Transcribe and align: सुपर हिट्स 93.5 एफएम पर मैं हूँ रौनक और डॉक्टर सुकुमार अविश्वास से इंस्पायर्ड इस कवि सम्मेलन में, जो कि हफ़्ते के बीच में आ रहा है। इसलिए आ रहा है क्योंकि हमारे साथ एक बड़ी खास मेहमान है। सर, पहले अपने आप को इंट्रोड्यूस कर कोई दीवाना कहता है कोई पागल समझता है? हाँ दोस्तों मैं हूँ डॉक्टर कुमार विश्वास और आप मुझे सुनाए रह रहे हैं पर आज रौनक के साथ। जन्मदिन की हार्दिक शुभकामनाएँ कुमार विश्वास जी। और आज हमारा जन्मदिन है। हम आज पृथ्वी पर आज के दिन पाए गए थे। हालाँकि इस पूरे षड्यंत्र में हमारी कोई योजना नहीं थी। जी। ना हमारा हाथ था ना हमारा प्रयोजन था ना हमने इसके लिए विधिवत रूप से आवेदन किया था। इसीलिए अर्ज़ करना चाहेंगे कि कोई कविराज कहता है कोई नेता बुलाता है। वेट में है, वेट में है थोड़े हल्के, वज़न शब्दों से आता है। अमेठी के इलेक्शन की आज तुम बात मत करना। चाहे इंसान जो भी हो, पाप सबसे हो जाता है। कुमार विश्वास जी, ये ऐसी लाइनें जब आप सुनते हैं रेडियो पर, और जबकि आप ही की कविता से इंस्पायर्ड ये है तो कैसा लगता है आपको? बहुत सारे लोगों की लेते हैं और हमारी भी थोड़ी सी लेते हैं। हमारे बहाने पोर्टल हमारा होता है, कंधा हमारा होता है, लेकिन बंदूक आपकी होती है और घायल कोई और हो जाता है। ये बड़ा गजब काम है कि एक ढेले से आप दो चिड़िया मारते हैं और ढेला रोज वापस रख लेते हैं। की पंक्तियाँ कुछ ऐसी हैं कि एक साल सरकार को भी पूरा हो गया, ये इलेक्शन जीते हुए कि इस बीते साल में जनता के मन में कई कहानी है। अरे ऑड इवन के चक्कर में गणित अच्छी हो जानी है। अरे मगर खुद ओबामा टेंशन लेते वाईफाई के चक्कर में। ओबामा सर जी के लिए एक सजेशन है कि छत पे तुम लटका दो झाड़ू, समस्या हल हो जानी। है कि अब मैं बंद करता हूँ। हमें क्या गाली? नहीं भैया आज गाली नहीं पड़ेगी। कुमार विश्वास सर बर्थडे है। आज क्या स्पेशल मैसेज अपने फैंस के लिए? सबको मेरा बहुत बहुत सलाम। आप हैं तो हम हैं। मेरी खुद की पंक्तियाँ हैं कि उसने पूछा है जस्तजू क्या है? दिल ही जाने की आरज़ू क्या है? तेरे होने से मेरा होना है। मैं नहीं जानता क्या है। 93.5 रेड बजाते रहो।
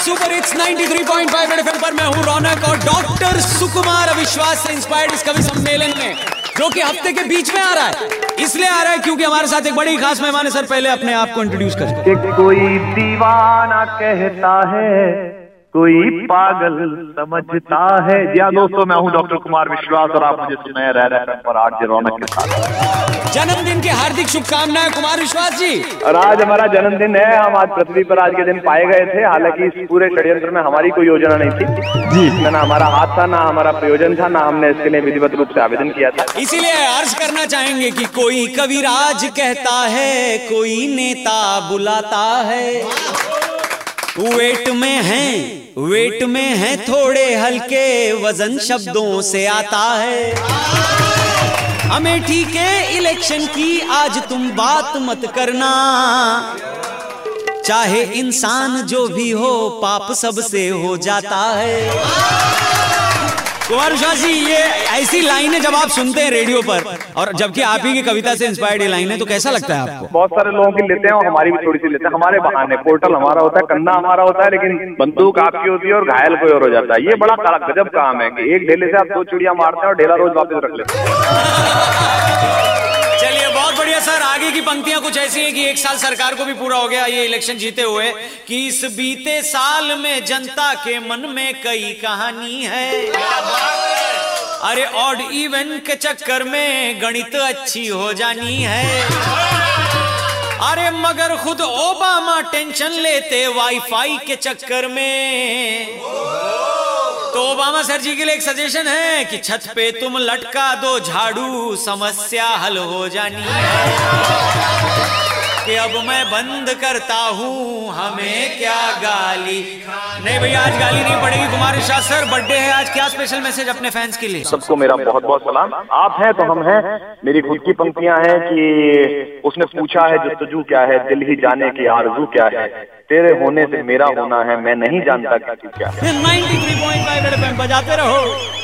सुपर 0.00 0.32
हिट्स 0.32 0.54
93.5 0.54 1.58
एफएम 1.58 1.80
पर 1.80 1.92
मैं 1.94 2.04
हूँ 2.04 2.24
रौनक 2.24 2.64
और 2.68 2.76
डॉक्टर 2.84 3.40
सुकुमार 3.40 4.08
अविश्वास 4.08 4.66
से 4.66 4.72
इंस्पायर्ड 4.72 5.12
इस 5.12 5.22
कवि 5.22 5.42
सम्मेलन 5.42 5.92
में, 5.98 6.14
जो 6.58 6.68
कि 6.68 6.80
हफ़्ते 6.80 7.12
के 7.12 7.24
बीच 7.24 7.54
में 7.54 7.60
आ 7.60 7.72
रहा 7.74 7.86
है। 7.86 8.08
इसलिए 8.44 8.68
आ 8.68 8.82
रहा 8.82 8.92
है 8.92 8.98
क्योंकि 8.98 9.24
हमारे 9.24 9.48
साथ 9.48 9.66
एक 9.66 9.74
बड़ी 9.74 9.96
खास 9.96 10.20
मेहमान 10.20 10.46
है। 10.46 10.52
सर, 10.52 10.66
पहले 10.66 10.88
अपने 10.88 11.12
आप 11.14 11.32
को 11.34 11.42
इंट्रोड्यूस 11.42 11.74
कर 11.74 12.34
कोई 12.36 12.78
दीवाना 12.94 13.84
कहता 14.00 14.54
है 14.70 15.39
कोई 15.74 16.08
पागल 16.26 16.76
समझता 17.16 17.80
है? 18.04 18.16
हाँ 18.38 18.50
दोस्तों 18.52 18.84
मैं 18.86 18.96
हूँ 18.96 19.10
डॉक्टर 19.12 19.36
कुमार 19.36 19.68
विश्वास 19.68 20.10
और 20.10 20.24
आप 20.24 20.40
मुझे 20.40 20.56
सुनाए 20.62 20.92
रह 20.92 21.06
रहे 21.06 21.20
हैं 21.20 21.36
पर 21.42 21.56
आज 21.56 21.84
रौनक 21.84 22.16
के 22.20 22.26
साथ। 22.26 23.28
जन्मदिन 23.34 23.80
की 23.80 23.88
हार्दिक 23.90 24.28
शुभकामनाएँ 24.28 24.90
कुमार 24.90 25.18
विश्वास 25.20 25.58
जी। 25.58 25.80
और 26.06 26.16
आज 26.16 26.42
हमारा 26.42 26.66
जन्मदिन 26.66 27.16
है। 27.16 27.36
हम 27.36 27.56
आज 27.56 27.68
पृथ्वी 27.76 28.04
पर 28.04 28.18
आज 28.18 28.32
के 28.36 28.44
दिन 28.44 28.58
पाए 28.60 28.84
गए 28.86 29.06
थे। 29.06 29.24
हालाँकि 29.24 29.66
इस 29.66 29.86
पूरे 29.88 30.08
षड्यंत्र 30.08 30.50
में 30.50 30.60
हमारी 30.62 30.90
कोई 30.90 31.06
योजना 31.06 31.36
नहीं 31.36 31.50
थी। 31.50 31.64
जी। 32.10 32.50
ना 32.50 32.60
हमारा 32.60 32.86
हाथ 32.88 33.16
था 33.18 33.26
ना 33.26 33.38
हमारा 33.38 33.72
प्रयोजन 33.72 34.16
था 34.16 34.28
ना 34.28 34.40
हमने 34.40 34.70
इसके 34.70 34.88
लिए 34.88 35.00
विधिवत 35.00 35.34
रूप 35.34 35.54
से 35.54 35.60
आवेदन 35.60 35.90
किया 35.90 36.10
था। 36.10 36.26
इसीलिए 36.40 36.72
अर्ज़ 36.88 37.14
करना 37.18 37.44
चाहेंगे 37.46 37.90
कि 37.90 38.04
कोई 38.20 38.46
कविराज 38.56 39.24
कहता 39.38 39.80
है 39.88 40.38
कोई 40.48 40.76
नेता 40.96 41.38
बुलाता 41.70 42.26
है। 42.44 42.66
वेट 44.20 44.68
में 44.68 45.02
है, 45.02 45.28
वेट 45.78 46.22
में 46.22 46.56
है 46.56 46.76
थोड़े 46.76 47.34
हल्के, 47.34 48.12
वज़न 48.12 48.58
शब्दों 48.58 49.22
से 49.22 49.46
आता 49.46 49.82
है। 49.94 50.34
अमेठी 51.90 52.44
के 52.44 52.96
इलेक्शन 52.96 53.46
की 53.46 53.80
आज 53.80 54.18
तुम 54.28 54.50
बात 54.50 54.92
मत 54.96 55.32
करना। 55.34 55.72
चाहे 57.66 58.02
इंसान 58.02 58.82
जो 58.82 59.08
भी 59.08 59.30
हो, 59.30 59.80
पाप 59.82 60.12
सबसे 60.12 60.68
हो 60.68 60.96
जाता 60.96 61.42
है। 61.56 62.49
कुमार 63.70 63.90
विश्वास 63.92 64.18
जी, 64.18 64.32
ये 64.44 64.62
ऐसी 64.92 65.20
लाइनें 65.20 65.60
जब 65.62 65.74
आप 65.74 65.88
सुनते 65.88 66.20
हैं 66.20 66.30
रेडियो 66.30 66.60
पर, 66.62 66.86
और 67.16 67.32
जबकि 67.34 67.60
आप 67.62 67.84
ही 67.84 67.92
की 67.94 68.00
कविता 68.02 68.34
से 68.34 68.46
इंस्पायर्ड 68.46 68.82
ये 68.82 68.88
है 69.10 69.18
तो 69.18 69.24
कैसा 69.24 69.50
लगता 69.50 69.74
है 69.74 69.80
आपको? 69.82 70.08
बहुत 70.12 70.30
सारे 70.30 70.50
लोगों 70.50 70.72
की 70.72 70.86
लेते 70.88 71.08
हैं 71.08 71.14
और 71.14 71.26
हमारी 71.26 71.52
भी 71.52 71.58
थोड़ी 71.66 71.78
सी 71.78 71.88
लेते 71.88 72.04
हैं। 72.04 72.12
हमारे 72.14 72.40
बहाने 72.40 72.76
पोर्टल 72.88 73.14
हमारा 73.14 73.42
होता 73.42 73.60
है, 73.60 73.66
कंधा 73.68 73.92
हमारा 73.92 74.22
होता 74.22 74.44
है, 74.44 74.50
लेकिन 74.50 74.96
बंदूक 75.00 75.38
आपकी 75.38 75.68
होती 75.68 75.88
है 75.88 75.94
और 75.94 76.08
घायल 76.08 76.36
कोई 76.36 76.52
और 76.52 76.62
हो 76.62 76.70
जाता 76.70 76.94
है। 76.94 77.00
ये 77.04 77.16
बड़ा 77.16 77.36
गजब 77.68 77.94
काम 77.94 78.20
है 78.20 78.28
कि 78.30 78.54
एक 78.54 78.66
ढेले 78.68 78.86
से 78.86 78.96
आप 78.96 79.14
दो 79.14 79.24
चिड़िया 79.30 79.52
मारते 79.62 79.80
हैं 79.80 79.88
और 79.88 79.96
ढेला 80.02 80.14
रोज 80.24 80.32
वापस 80.36 80.56
रख 80.64 80.72
लेते 80.76 80.98
हैं। 80.98 82.79
की 84.60 84.66
पंक्तियाँ 84.66 85.00
कुछ 85.00 85.16
ऐसी 85.16 85.40
हैं 85.40 85.52
कि 85.54 85.64
एक 85.66 85.78
साल 85.78 85.96
सरकार 85.98 86.34
को 86.34 86.44
भी 86.44 86.54
पूरा 86.54 86.78
हो 86.78 86.88
गया, 86.88 87.04
ये 87.06 87.24
इलेक्शन 87.24 87.58
जीते 87.58 87.82
हुए 87.82 88.10
कि 88.48 88.56
इस 88.68 88.84
बीते 88.96 89.40
साल 89.42 89.94
में 89.98 90.24
जनता 90.24 90.72
के 90.84 90.98
मन 90.98 91.26
में 91.28 91.62
कई 91.62 91.92
कहानी 92.02 92.64
है। 92.64 93.06
अरे 94.62 94.84
ऑड 94.84 95.20
इवन 95.32 95.78
के 95.86 95.94
चक्कर 95.96 96.44
में 96.44 97.00
गणित 97.02 97.34
अच्छी 97.36 97.86
हो 97.86 98.12
जानी 98.12 98.56
है। 98.62 98.84
अरे 100.62 100.90
मगर 100.98 101.36
खुद 101.36 101.60
ओबामा 101.60 102.40
टेंशन 102.52 103.00
लेते 103.02 103.46
वाईफाई 103.48 104.18
के 104.26 104.36
चक्कर 104.38 104.88
में। 104.88 106.49
ओबामा 107.70 107.82
सर 107.86 108.00
जी 108.02 108.14
के 108.16 108.24
लिए 108.24 108.34
एक 108.34 108.42
सजेशन 108.42 108.88
है 108.88 109.24
कि 109.30 109.38
छत 109.38 109.66
पे 109.74 109.90
तुम 110.00 110.16
लटका 110.18 110.74
दो 110.82 110.98
झाड़ू, 111.00 111.76
समस्या 111.78 112.46
हल 112.62 112.78
हो 112.78 113.08
जानी। 113.08 113.42
है 113.46 115.29
कि 115.66 115.74
अब 115.76 115.90
मैं 116.06 116.24
बंद 116.26 116.68
करता 116.82 117.14
हूँ। 117.14 117.92
हमें 117.94 118.58
क्या 118.58 118.80
गाली? 119.00 119.60
नहीं 120.24 120.38
भैया 120.40 120.60
आज 120.60 120.78
गाली 120.80 121.02
नहीं 121.02 121.20
पड़ेगी। 121.22 121.46
कुमार 121.46 121.76
विश्वास 121.76 122.08
सर 122.08 122.24
बर्थडे 122.30 122.54
है। 122.54 122.72
आज 122.72 122.92
क्या 122.92 123.08
स्पेशल 123.08 123.40
मैसेज 123.40 123.68
अपने 123.68 123.90
फैंस 123.90 124.16
के 124.16 124.28
लिए? 124.28 124.44
सबको 124.44 124.76
मेरा 124.76 124.96
बहुत 124.96 125.22
बहुत 125.22 125.42
सलाम। 125.42 125.74
आप 125.92 126.16
हैं 126.22 126.32
तो 126.34 126.44
हम 126.52 126.62
हैं। 126.68 126.80
मेरी 127.24 127.40
खुद 127.40 127.58
की 127.58 127.72
पंक्तियाँ 127.72 128.16
हैं 128.18 128.38
कि 128.40 129.40
उसने 129.44 129.66
पूछा 129.78 130.06
है 130.06 130.18
जस्तजू 130.28 130.62
क्या 130.62 130.80
है? 130.82 130.98
दिल 131.08 131.26
ही 131.28 131.36
जाने 131.36 131.70
की 131.70 131.86
आरज़ू 131.96 132.26
क्या 132.26 132.48
है? 132.54 132.66
तेरे 133.10 133.32
होने 133.34 133.64
से 133.64 133.82
मेरा 133.82 134.06
होना 134.18 134.42
है। 134.50 134.60
मैं 134.60 134.74
नहीं 134.76 135.00
जानता 135.00 135.36
क्या 135.36 135.88
है। 135.88 136.12
93.5 136.22 137.30
रेड 137.36 137.58
बजाते 137.58 137.96
रहो। 137.96 138.59